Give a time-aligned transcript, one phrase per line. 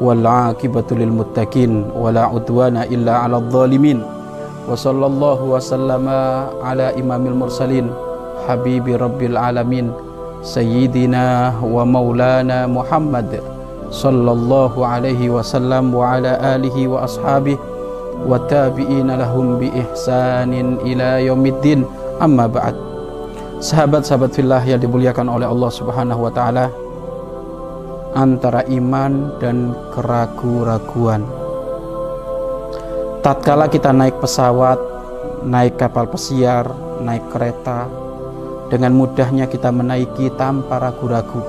[0.00, 0.24] Wal
[1.92, 4.00] wala udwana illa 'alal zalimin.
[4.64, 7.92] Wa sallallahu wa sallama ala imamil mursalin
[8.48, 9.92] habibi rabbil alamin
[10.40, 13.40] sayyidina wa maulana Muhammad
[13.92, 17.58] sallallahu alaihi wasallam wa ala alihi wa ashabihi
[18.24, 21.84] wa tabi'ina lahum bi ihsanin ila yaumiddin
[22.20, 22.76] amma ba'd
[23.60, 26.68] sahabat-sahabat fillah yang dimuliakan oleh Allah Subhanahu wa taala
[28.16, 31.22] antara iman dan keragu-raguan
[33.22, 34.78] tatkala kita naik pesawat
[35.46, 36.68] naik kapal pesiar
[37.00, 37.88] naik kereta
[38.70, 41.42] dengan mudahnya kita menaiki tanpa ragu-ragu,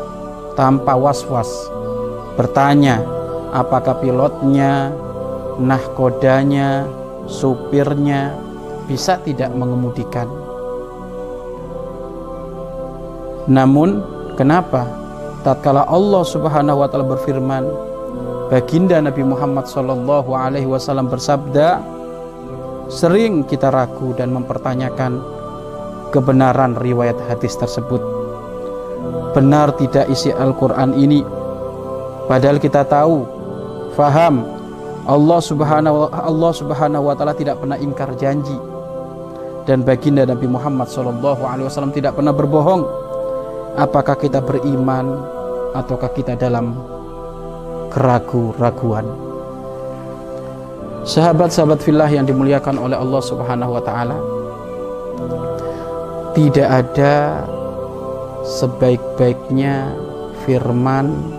[0.57, 1.47] tanpa was-was.
[2.33, 2.97] Bertanya,
[3.53, 4.89] apakah pilotnya,
[5.61, 6.89] nahkodanya,
[7.29, 8.33] supirnya
[8.89, 10.25] bisa tidak mengemudikan.
[13.45, 14.01] Namun,
[14.33, 14.89] kenapa?
[15.41, 17.65] Tatkala Allah Subhanahu wa taala berfirman,
[18.53, 21.81] baginda Nabi Muhammad sallallahu alaihi wasallam bersabda,
[22.93, 25.17] sering kita ragu dan mempertanyakan
[26.13, 28.03] kebenaran riwayat hadis tersebut.
[29.33, 31.25] Benar tidak isi Al-Quran ini?
[32.29, 33.25] Padahal kita tahu,
[33.97, 34.45] faham
[35.09, 38.53] Allah Subhanahu Allah Subhanahu wa taala tidak pernah ingkar janji.
[39.65, 42.85] Dan baginda Nabi Muhammad sallallahu alaihi wasallam tidak pernah berbohong.
[43.79, 45.15] Apakah kita beriman
[45.71, 46.75] ataukah kita dalam
[47.87, 49.07] keragu-raguan?
[51.07, 54.17] Sahabat-sahabat fillah yang dimuliakan oleh Allah Subhanahu wa taala,
[56.37, 57.41] tidak ada
[58.43, 59.89] sebaik-baiknya
[60.43, 61.31] firman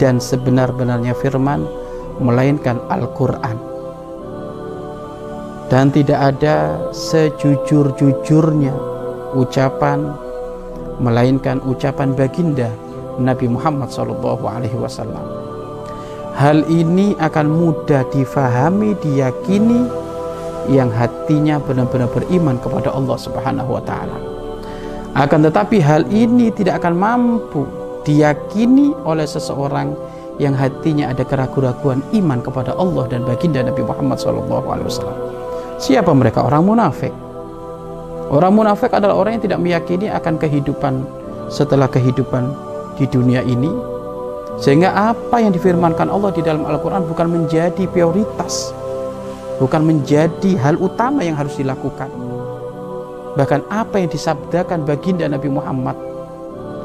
[0.00, 1.68] dan sebenar-benarnya firman
[2.18, 3.74] melainkan Al-Quran
[5.72, 8.74] dan tidak ada sejujur-jujurnya
[9.34, 10.23] ucapan
[10.98, 12.70] melainkan ucapan baginda
[13.18, 15.44] Nabi Muhammad SAW.
[16.34, 19.86] Hal ini akan mudah difahami, diyakini
[20.66, 24.18] yang hatinya benar-benar beriman kepada Allah Subhanahu wa taala.
[25.14, 27.62] Akan tetapi hal ini tidak akan mampu
[28.02, 29.94] diyakini oleh seseorang
[30.42, 35.14] yang hatinya ada keraguan-raguan iman kepada Allah dan baginda Nabi Muhammad SAW.
[35.78, 36.42] Siapa mereka?
[36.42, 37.23] Orang munafik.
[38.32, 41.04] Orang munafik adalah orang yang tidak meyakini akan kehidupan
[41.52, 42.48] setelah kehidupan
[42.96, 43.68] di dunia ini.
[44.60, 48.72] Sehingga apa yang difirmankan Allah di dalam Al-Quran bukan menjadi prioritas.
[49.62, 52.10] Bukan menjadi hal utama yang harus dilakukan
[53.38, 55.94] Bahkan apa yang disabdakan baginda Nabi Muhammad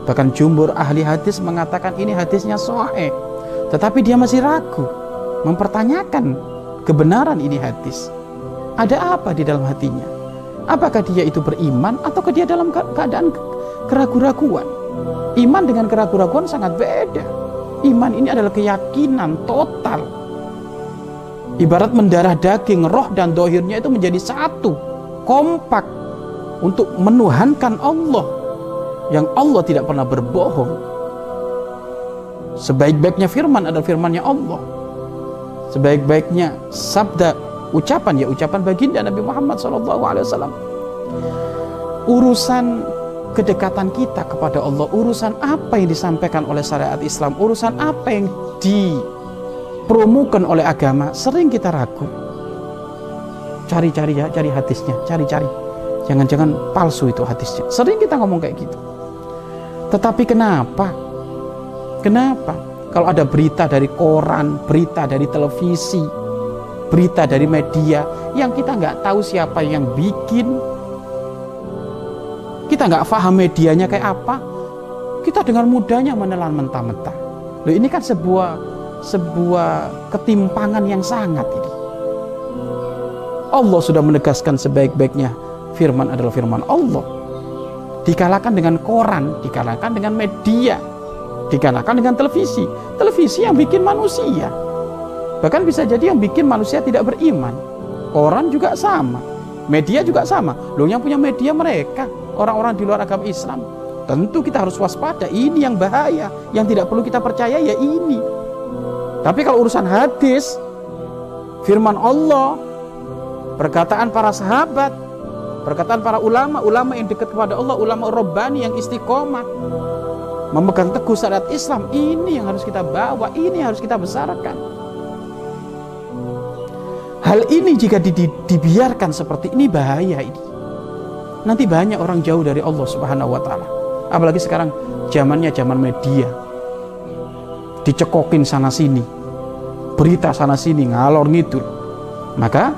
[0.06, 3.10] Bahkan jumhur ahli hadis mengatakan ini hadisnya soe
[3.74, 4.86] Tetapi dia masih ragu
[5.50, 6.38] Mempertanyakan
[6.86, 8.14] kebenaran ini hadis
[8.78, 10.19] Ada apa di dalam hatinya
[10.70, 13.34] Apakah dia itu beriman Ataukah dia dalam keadaan
[13.90, 14.68] keraguan-raguan
[15.36, 17.26] Iman dengan keraguan-raguan sangat beda
[17.82, 20.06] Iman ini adalah keyakinan total
[21.60, 24.78] Ibarat mendarah daging, roh dan dohirnya itu menjadi satu
[25.28, 25.84] Kompak
[26.64, 28.40] untuk menuhankan Allah
[29.10, 30.72] yang Allah tidak pernah berbohong.
[32.60, 34.62] Sebaik-baiknya firman adalah firmannya Allah.
[35.74, 37.34] Sebaik-baiknya sabda
[37.76, 40.50] ucapan ya ucapan baginda Nabi Muhammad SAW.
[42.10, 42.82] Urusan
[43.38, 48.26] kedekatan kita kepada Allah, urusan apa yang disampaikan oleh syariat Islam, urusan apa yang
[48.58, 52.10] dipromukan oleh agama, sering kita ragu.
[53.70, 55.70] Cari-cari ya, cari hadisnya, cari-cari
[56.10, 57.70] Jangan-jangan palsu itu hadisnya.
[57.70, 58.78] Sering kita ngomong kayak gitu.
[59.94, 60.90] Tetapi kenapa?
[62.02, 62.58] Kenapa?
[62.90, 66.02] Kalau ada berita dari koran, berita dari televisi,
[66.90, 68.04] berita dari media
[68.34, 70.58] yang kita nggak tahu siapa yang bikin,
[72.68, 74.42] kita nggak paham medianya kayak apa,
[75.24, 77.16] kita dengan mudahnya menelan mentah-mentah.
[77.64, 78.58] Loh ini kan sebuah
[79.06, 79.70] sebuah
[80.12, 81.72] ketimpangan yang sangat ini.
[83.50, 85.34] Allah sudah menegaskan sebaik-baiknya
[85.78, 87.06] firman adalah firman Allah.
[88.04, 90.82] Dikalahkan dengan koran dikalahkan dengan media
[91.50, 92.64] dikalahkan dengan televisi.
[92.96, 94.69] Televisi yang bikin manusia
[95.40, 97.56] bahkan bisa jadi yang bikin manusia tidak beriman.
[98.12, 99.22] Koran juga sama.
[99.70, 100.58] Media juga sama.
[100.76, 102.10] Loh yang punya media mereka?
[102.34, 103.62] Orang-orang di luar agama Islam.
[104.10, 105.30] Tentu kita harus waspada.
[105.30, 106.34] Ini yang bahaya.
[106.50, 108.18] Yang tidak perlu kita percaya ya ini.
[109.22, 110.58] Tapi kalau urusan hadis
[111.68, 112.58] firman Allah,
[113.62, 114.96] perkataan para sahabat,
[115.68, 119.44] perkataan para ulama, ulama yang dekat kepada Allah, ulama Rabbani yang istiqomah,
[120.56, 121.92] memegang teguh syariat Islam.
[121.92, 124.79] Ini yang harus kita bawa, ini yang harus kita besarkan.
[127.30, 130.42] Hal ini jika di, di, dibiarkan seperti ini bahaya ini.
[131.46, 133.70] Nanti banyak orang jauh dari Allah Subhanahu wa taala.
[134.10, 134.74] Apalagi sekarang
[135.14, 136.26] zamannya zaman media.
[137.86, 139.06] Dicekokin sana sini.
[139.94, 141.62] Berita sana sini ngalor ngidul.
[142.42, 142.74] Maka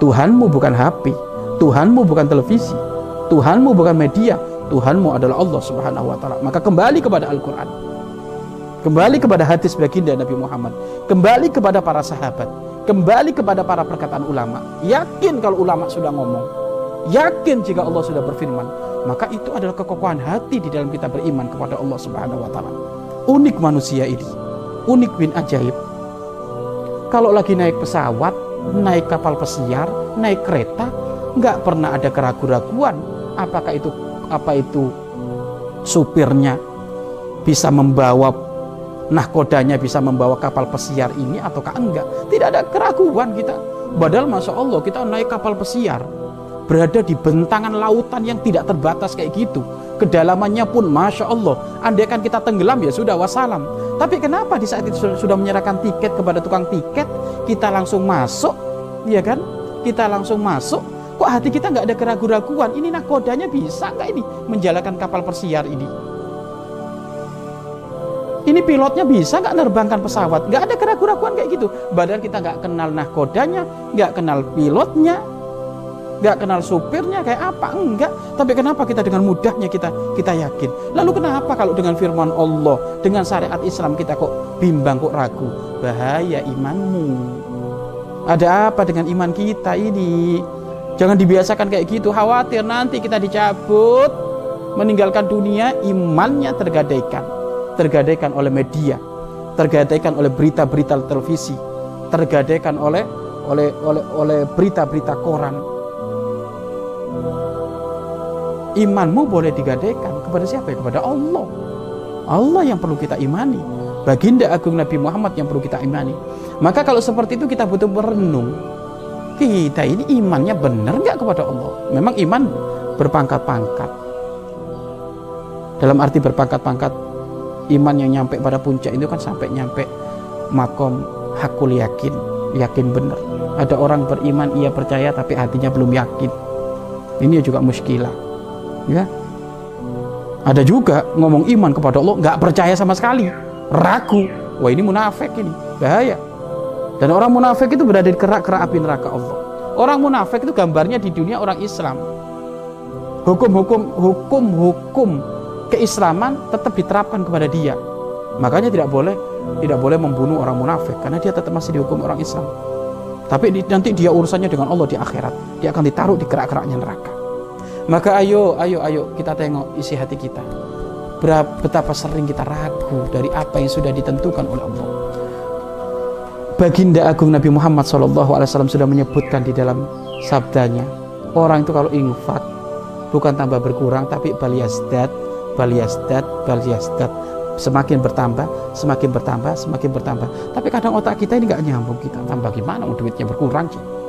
[0.00, 1.12] Tuhanmu bukan HP,
[1.60, 2.72] Tuhanmu bukan televisi,
[3.28, 4.40] Tuhanmu bukan media,
[4.72, 6.40] Tuhanmu adalah Allah Subhanahu wa taala.
[6.40, 7.68] Maka kembali kepada Al-Qur'an.
[8.80, 10.72] Kembali kepada hadis baginda Nabi Muhammad,
[11.04, 12.48] kembali kepada para sahabat,
[12.90, 14.82] kembali kepada para perkataan ulama.
[14.82, 16.42] Yakin kalau ulama sudah ngomong,
[17.14, 18.66] yakin jika Allah sudah berfirman,
[19.06, 22.72] maka itu adalah kekokohan hati di dalam kita beriman kepada Allah Subhanahu wa taala.
[23.30, 24.26] Unik manusia ini,
[24.90, 25.76] unik bin ajaib.
[27.14, 28.34] Kalau lagi naik pesawat,
[28.74, 29.86] naik kapal pesiar,
[30.18, 30.90] naik kereta,
[31.38, 32.98] nggak pernah ada keraguan-raguan
[33.38, 33.90] apakah itu
[34.26, 34.90] apa itu
[35.86, 36.58] supirnya
[37.46, 38.49] bisa membawa
[39.10, 42.06] nahkodanya bisa membawa kapal pesiar ini ataukah enggak?
[42.30, 43.58] Tidak ada keraguan kita.
[43.98, 46.00] Padahal masya Allah kita naik kapal pesiar
[46.70, 49.66] berada di bentangan lautan yang tidak terbatas kayak gitu.
[49.98, 53.66] Kedalamannya pun masya Allah andai kan kita tenggelam ya sudah wassalam.
[53.98, 57.04] Tapi kenapa di saat itu sudah menyerahkan tiket kepada tukang tiket?
[57.44, 58.54] Kita langsung masuk
[59.10, 59.42] ya kan?
[59.82, 60.80] Kita langsung masuk.
[61.20, 66.09] Kok hati kita nggak ada keraguan-raguan ini nahkodanya bisa nggak ini menjalankan kapal persiar ini
[68.48, 70.48] ini pilotnya bisa nggak nerbangkan pesawat?
[70.48, 71.66] Nggak ada keraguan-keraguan kayak gitu.
[71.92, 75.20] Badan kita nggak kenal nahkodanya nggak kenal pilotnya
[76.20, 77.72] nggak kenal supirnya kayak apa?
[77.72, 78.12] Enggak.
[78.36, 80.70] Tapi kenapa kita dengan mudahnya kita kita yakin?
[80.96, 85.48] Lalu kenapa kalau dengan firman Allah dengan syariat Islam kita kok bimbang kok ragu?
[85.80, 87.08] Bahaya imanmu.
[88.28, 90.40] Ada apa dengan iman kita ini?
[91.00, 92.12] Jangan dibiasakan kayak gitu.
[92.12, 94.12] Khawatir nanti kita dicabut.
[94.70, 97.39] Meninggalkan dunia imannya tergadaikan
[97.80, 99.00] tergadaikan oleh media,
[99.56, 101.56] tergadaikan oleh berita-berita televisi,
[102.12, 103.00] tergadaikan oleh
[103.48, 105.56] oleh oleh oleh berita-berita koran.
[108.76, 110.76] Imanmu boleh digadaikan kepada siapa?
[110.76, 111.48] Kepada Allah.
[112.28, 113.58] Allah yang perlu kita imani.
[114.06, 116.14] Baginda Agung Nabi Muhammad yang perlu kita imani.
[116.62, 118.54] Maka kalau seperti itu kita butuh merenung.
[119.40, 121.72] Kita ini imannya benar nggak kepada Allah?
[121.96, 122.42] Memang iman
[123.00, 123.90] berpangkat-pangkat.
[125.80, 127.09] Dalam arti berpangkat-pangkat
[127.70, 129.86] iman yang nyampe pada puncak itu kan sampai nyampe
[130.50, 131.06] makom
[131.38, 132.12] hakul yakin
[132.54, 133.18] yakin benar.
[133.60, 136.30] Ada orang beriman ia percaya tapi hatinya belum yakin.
[137.20, 138.12] Ini juga muskilah
[138.88, 139.04] ya.
[140.40, 143.28] Ada juga ngomong iman kepada Allah nggak percaya sama sekali.
[143.70, 144.24] Ragu.
[144.60, 145.52] Wah ini munafik ini.
[145.76, 146.16] Bahaya.
[147.00, 149.36] Dan orang munafik itu berada di kerak-kerak api neraka Allah.
[149.76, 151.96] Orang munafik itu gambarnya di dunia orang Islam.
[153.24, 155.10] Hukum-hukum hukum-hukum
[155.70, 157.78] keislaman tetap diterapkan kepada dia.
[158.42, 159.14] Makanya tidak boleh
[159.64, 162.44] tidak boleh membunuh orang munafik karena dia tetap masih dihukum orang Islam.
[163.30, 165.62] Tapi nanti dia urusannya dengan Allah di akhirat.
[165.62, 167.12] Dia akan ditaruh di kerak-keraknya neraka.
[167.86, 170.42] Maka ayo, ayo, ayo kita tengok isi hati kita.
[171.22, 174.86] Berapa, betapa sering kita ragu dari apa yang sudah ditentukan oleh Allah.
[176.58, 179.84] Baginda Agung Nabi Muhammad SAW sudah menyebutkan di dalam
[180.28, 180.84] sabdanya,
[181.32, 182.42] orang itu kalau infak
[183.14, 185.08] bukan tambah berkurang tapi baliyazdat
[185.60, 187.12] baliasdat baliasdat.
[187.60, 190.56] Semakin bertambah semakin bertambah semakin bertambah.
[190.56, 192.88] Tapi kadang otak kita ini nggak nyambung kita tambah gimana?
[192.88, 194.00] Duitnya berkurang sih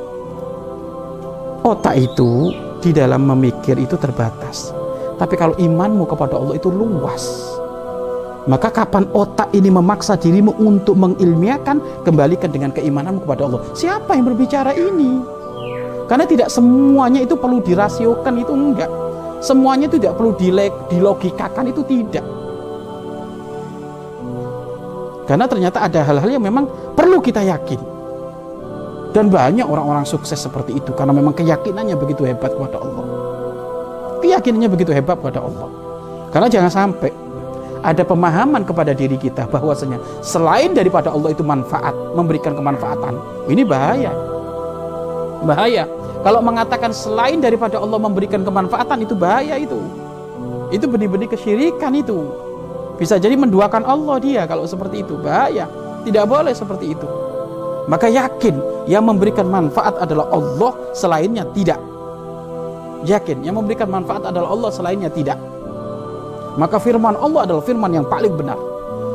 [1.62, 2.50] otak itu
[2.82, 4.74] di dalam memikir itu terbatas.
[5.16, 7.54] Tapi kalau imanmu kepada Allah itu luas.
[8.42, 13.62] Maka kapan otak ini memaksa dirimu untuk mengilmiahkan kembalikan dengan keimananmu kepada Allah?
[13.70, 15.22] Siapa yang berbicara ini?
[16.10, 18.90] Karena tidak semuanya itu perlu dirasiokan itu enggak
[19.42, 20.38] Semuanya itu tidak perlu
[20.86, 22.22] dilogikakan itu tidak.
[25.26, 27.80] Karena ternyata ada hal-hal yang memang perlu kita yakin.
[29.12, 33.06] Dan banyak orang-orang sukses seperti itu karena memang keyakinannya begitu hebat kepada Allah.
[34.24, 35.68] Keyakinannya begitu hebat kepada Allah.
[36.32, 37.12] Karena jangan sampai
[37.82, 43.14] ada pemahaman kepada diri kita bahwasanya selain daripada Allah itu manfaat, memberikan kemanfaatan.
[43.50, 44.12] Ini bahaya.
[45.44, 45.84] Bahaya.
[46.22, 49.78] Kalau mengatakan selain daripada Allah memberikan kemanfaatan itu bahaya itu.
[50.70, 52.30] Itu benih-benih kesyirikan itu.
[52.96, 55.18] Bisa jadi menduakan Allah dia kalau seperti itu.
[55.18, 55.66] Bahaya.
[56.06, 57.06] Tidak boleh seperti itu.
[57.90, 61.78] Maka yakin yang memberikan manfaat adalah Allah selainnya tidak.
[63.02, 65.38] Yakin yang memberikan manfaat adalah Allah selainnya tidak.
[66.54, 68.58] Maka firman Allah adalah firman yang paling benar.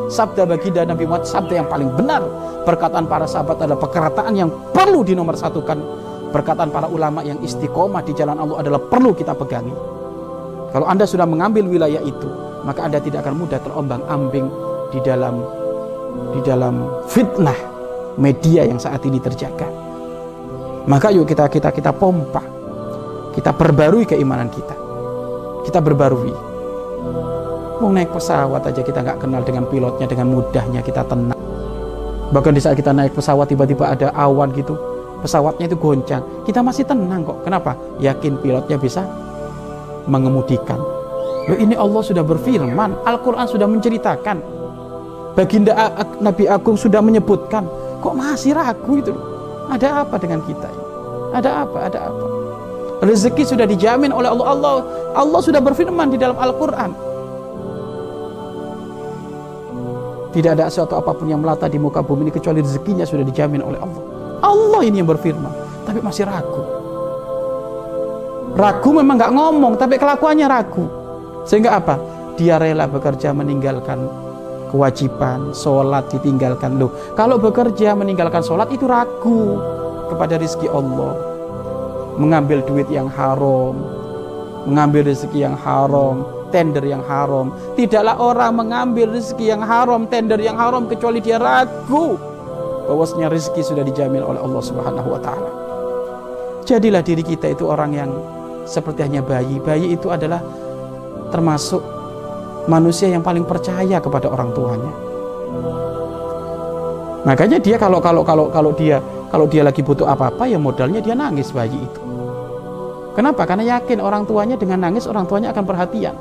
[0.07, 2.23] sabda baginda Nabi Muhammad sabda yang paling benar
[2.63, 8.38] perkataan para sahabat adalah perkataan yang perlu dinomorsatukan perkataan para ulama yang istiqomah di jalan
[8.38, 9.74] Allah adalah perlu kita pegangi.
[10.72, 12.27] Kalau anda sudah mengambil wilayah itu
[12.67, 14.51] maka anda tidak akan mudah terombang ambing
[14.91, 15.39] di dalam
[16.36, 17.55] di dalam fitnah
[18.19, 19.67] media yang saat ini terjaga.
[20.88, 22.43] Maka yuk kita kita kita pompa
[23.31, 24.75] kita perbarui keimanan kita.
[25.63, 26.34] Kita berbarui.
[27.77, 31.38] Mau naik pesawat aja kita nggak kenal dengan pilotnya dengan mudahnya kita tenang.
[32.34, 34.75] Bahkan di saat kita naik pesawat tiba-tiba ada awan gitu
[35.21, 39.05] pesawatnya itu goncang kita masih tenang kok kenapa yakin pilotnya bisa
[40.07, 40.79] mengemudikan
[41.47, 44.43] Loh ini Allah sudah berfirman Al-Quran sudah menceritakan
[45.31, 47.63] Baginda Nabi Agung sudah menyebutkan
[48.03, 49.15] Kok masih ragu itu
[49.71, 50.67] Ada apa dengan kita?
[51.31, 51.77] Ada apa?
[51.88, 52.25] Ada apa?
[53.00, 54.74] Rezeki sudah dijamin oleh Allah Allah
[55.15, 56.91] Allah sudah berfirman di dalam Al-Quran
[60.38, 63.63] Tidak ada sesuatu apa pun yang melata di muka bumi ini kecuali rezekinya sudah dijamin
[63.63, 64.16] oleh Allah.
[64.41, 65.53] Allah ini yang berfirman,
[65.88, 66.63] tapi masih ragu.
[68.58, 70.86] Ragu memang nggak ngomong, tapi kelakuannya ragu.
[71.46, 71.96] Sehingga apa?
[72.38, 74.06] Dia rela bekerja meninggalkan
[74.70, 76.77] kewajiban, sholat ditinggalkan.
[76.77, 79.58] Loh, kalau bekerja meninggalkan sholat itu ragu
[80.10, 81.17] kepada rizki Allah.
[82.17, 83.77] Mengambil duit yang haram,
[84.65, 87.53] mengambil rezeki yang haram, tender yang haram.
[87.77, 92.26] Tidaklah orang mengambil rezeki yang haram, tender yang haram kecuali dia ragu
[92.88, 95.51] bahwasanya rezeki sudah dijamin oleh Allah Subhanahu wa taala.
[96.63, 98.12] Jadilah diri kita itu orang yang
[98.63, 99.60] seperti hanya bayi.
[99.60, 100.44] Bayi itu adalah
[101.32, 101.79] termasuk
[102.67, 104.91] manusia yang paling percaya kepada orang tuanya.
[107.27, 111.15] Makanya dia kalau kalau kalau kalau dia kalau dia lagi butuh apa-apa ya modalnya dia
[111.15, 112.01] nangis bayi itu.
[113.15, 113.44] Kenapa?
[113.50, 116.15] Karena yakin orang tuanya dengan nangis orang tuanya akan perhatian.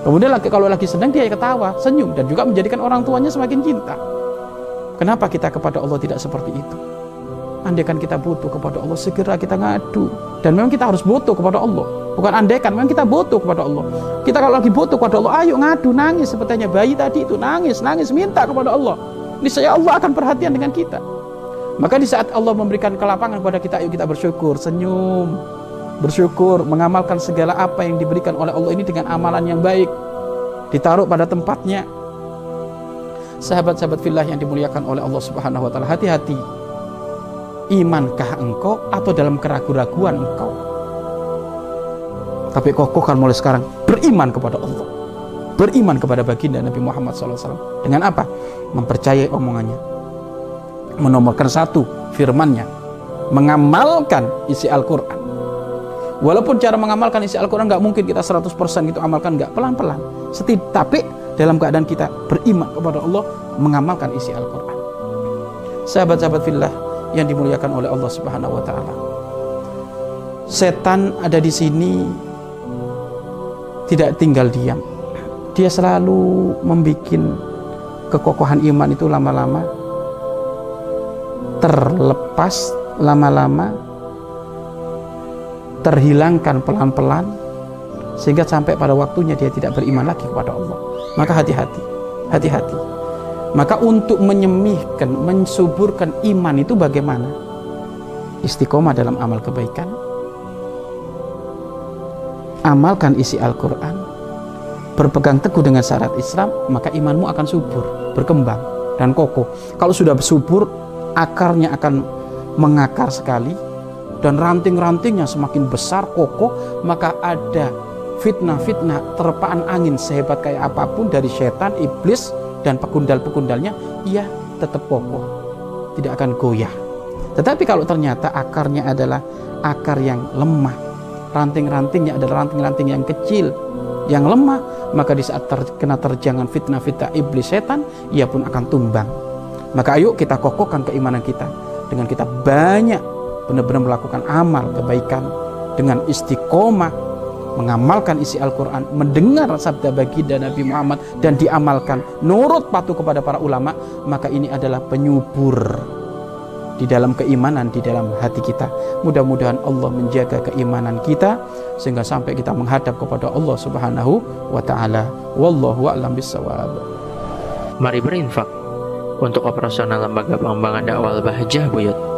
[0.00, 3.94] Kemudian kalau lagi senang dia ketawa, senyum dan juga menjadikan orang tuanya semakin cinta.
[5.00, 6.76] Kenapa kita kepada Allah tidak seperti itu?
[7.64, 10.12] Andaikan kita butuh kepada Allah, segera kita ngadu.
[10.44, 11.88] Dan memang kita harus butuh kepada Allah.
[12.20, 13.84] Bukan andaikan, memang kita butuh kepada Allah.
[14.28, 16.28] Kita kalau lagi butuh kepada Allah, ayo ngadu, nangis.
[16.36, 19.00] Sepertinya bayi tadi itu nangis, nangis, minta kepada Allah.
[19.40, 21.00] Niscaya Allah akan perhatian dengan kita.
[21.80, 25.40] Maka di saat Allah memberikan kelapangan kepada kita, ayo kita bersyukur, senyum,
[26.04, 29.88] bersyukur, mengamalkan segala apa yang diberikan oleh Allah ini dengan amalan yang baik,
[30.76, 31.88] ditaruh pada tempatnya.
[33.40, 36.36] Sahabat-sahabat fillah yang dimuliakan oleh Allah Subhanahu wa taala, hati-hati.
[37.70, 40.50] Imankah engkau atau dalam keraguan-raguan engkau?
[42.50, 44.86] Tapi kokohkan mulai sekarang beriman kepada Allah.
[45.56, 47.84] Beriman kepada baginda Nabi Muhammad SAW.
[47.86, 48.26] Dengan apa?
[48.74, 49.78] Mempercayai omongannya.
[50.98, 52.66] Menomorkan satu firmannya.
[53.30, 55.20] Mengamalkan isi Al-Quran
[56.20, 58.52] Walaupun cara mengamalkan isi Al-Quran nggak mungkin kita 100%
[58.92, 59.96] gitu amalkan nggak pelan-pelan.
[60.36, 61.00] Setidaknya tapi
[61.40, 63.24] dalam keadaan kita beriman kepada Allah
[63.56, 64.76] mengamalkan isi Al-Quran.
[65.88, 66.68] Sahabat-sahabat fillah
[67.16, 68.92] yang dimuliakan oleh Allah Subhanahu wa taala.
[70.44, 72.04] Setan ada di sini
[73.88, 74.84] tidak tinggal diam.
[75.56, 77.08] Dia selalu membuat
[78.12, 79.64] kekokohan iman itu lama-lama
[81.64, 83.72] terlepas lama-lama
[85.80, 87.39] terhilangkan pelan-pelan
[88.20, 90.76] sehingga sampai pada waktunya dia tidak beriman lagi kepada Allah.
[91.16, 91.82] Maka hati-hati,
[92.28, 92.76] hati-hati.
[93.56, 97.26] Maka untuk menyemihkan, mensuburkan iman itu bagaimana?
[98.44, 99.88] Istiqomah dalam amal kebaikan.
[102.62, 103.96] Amalkan isi Al-Quran.
[104.94, 108.60] Berpegang teguh dengan syarat Islam, maka imanmu akan subur, berkembang,
[109.00, 109.48] dan kokoh.
[109.80, 110.68] Kalau sudah subur,
[111.16, 112.04] akarnya akan
[112.60, 113.56] mengakar sekali,
[114.20, 117.72] dan ranting-rantingnya semakin besar kokoh maka ada
[118.20, 123.72] fitnah-fitnah terpaan angin sehebat kayak apa pun dari setan, iblis dan pekundal-pekundalnya
[124.04, 124.28] ia
[124.60, 125.24] tetap kokoh
[125.96, 126.72] tidak akan goyah.
[127.34, 129.24] Tetapi kalau ternyata akarnya adalah
[129.64, 130.90] akar yang lemah
[131.30, 133.54] ranting-rantingnya adalah ranting-ranting yang kecil
[134.10, 134.58] yang lemah
[134.90, 139.06] maka di saat terkena terjangan fitnah-fitnah iblis setan ia pun akan tumbang.
[139.70, 141.46] Maka ayo kita kokohkan keimanan kita
[141.86, 142.98] dengan kita banyak
[143.46, 145.22] benar-benar melakukan amal kebaikan
[145.78, 146.90] dengan istiqomah
[147.58, 153.74] mengamalkan isi Al-Quran mendengar sabda baginda Nabi Muhammad dan diamalkan nurut patuh kepada para ulama
[154.06, 155.56] maka ini adalah penyubur
[156.80, 158.72] di dalam keimanan di dalam hati kita.
[159.04, 161.36] Mudah-mudahan Allah menjaga keimanan kita
[161.76, 165.04] sehingga sampai kita menghadap kepada Allah Subhanahu wa taala.
[165.36, 166.72] Wallahu a'lam bissawab.
[167.84, 168.48] Mari berinfak
[169.20, 172.09] untuk operasional lembaga pengembangan dakwah Bahjah Buyut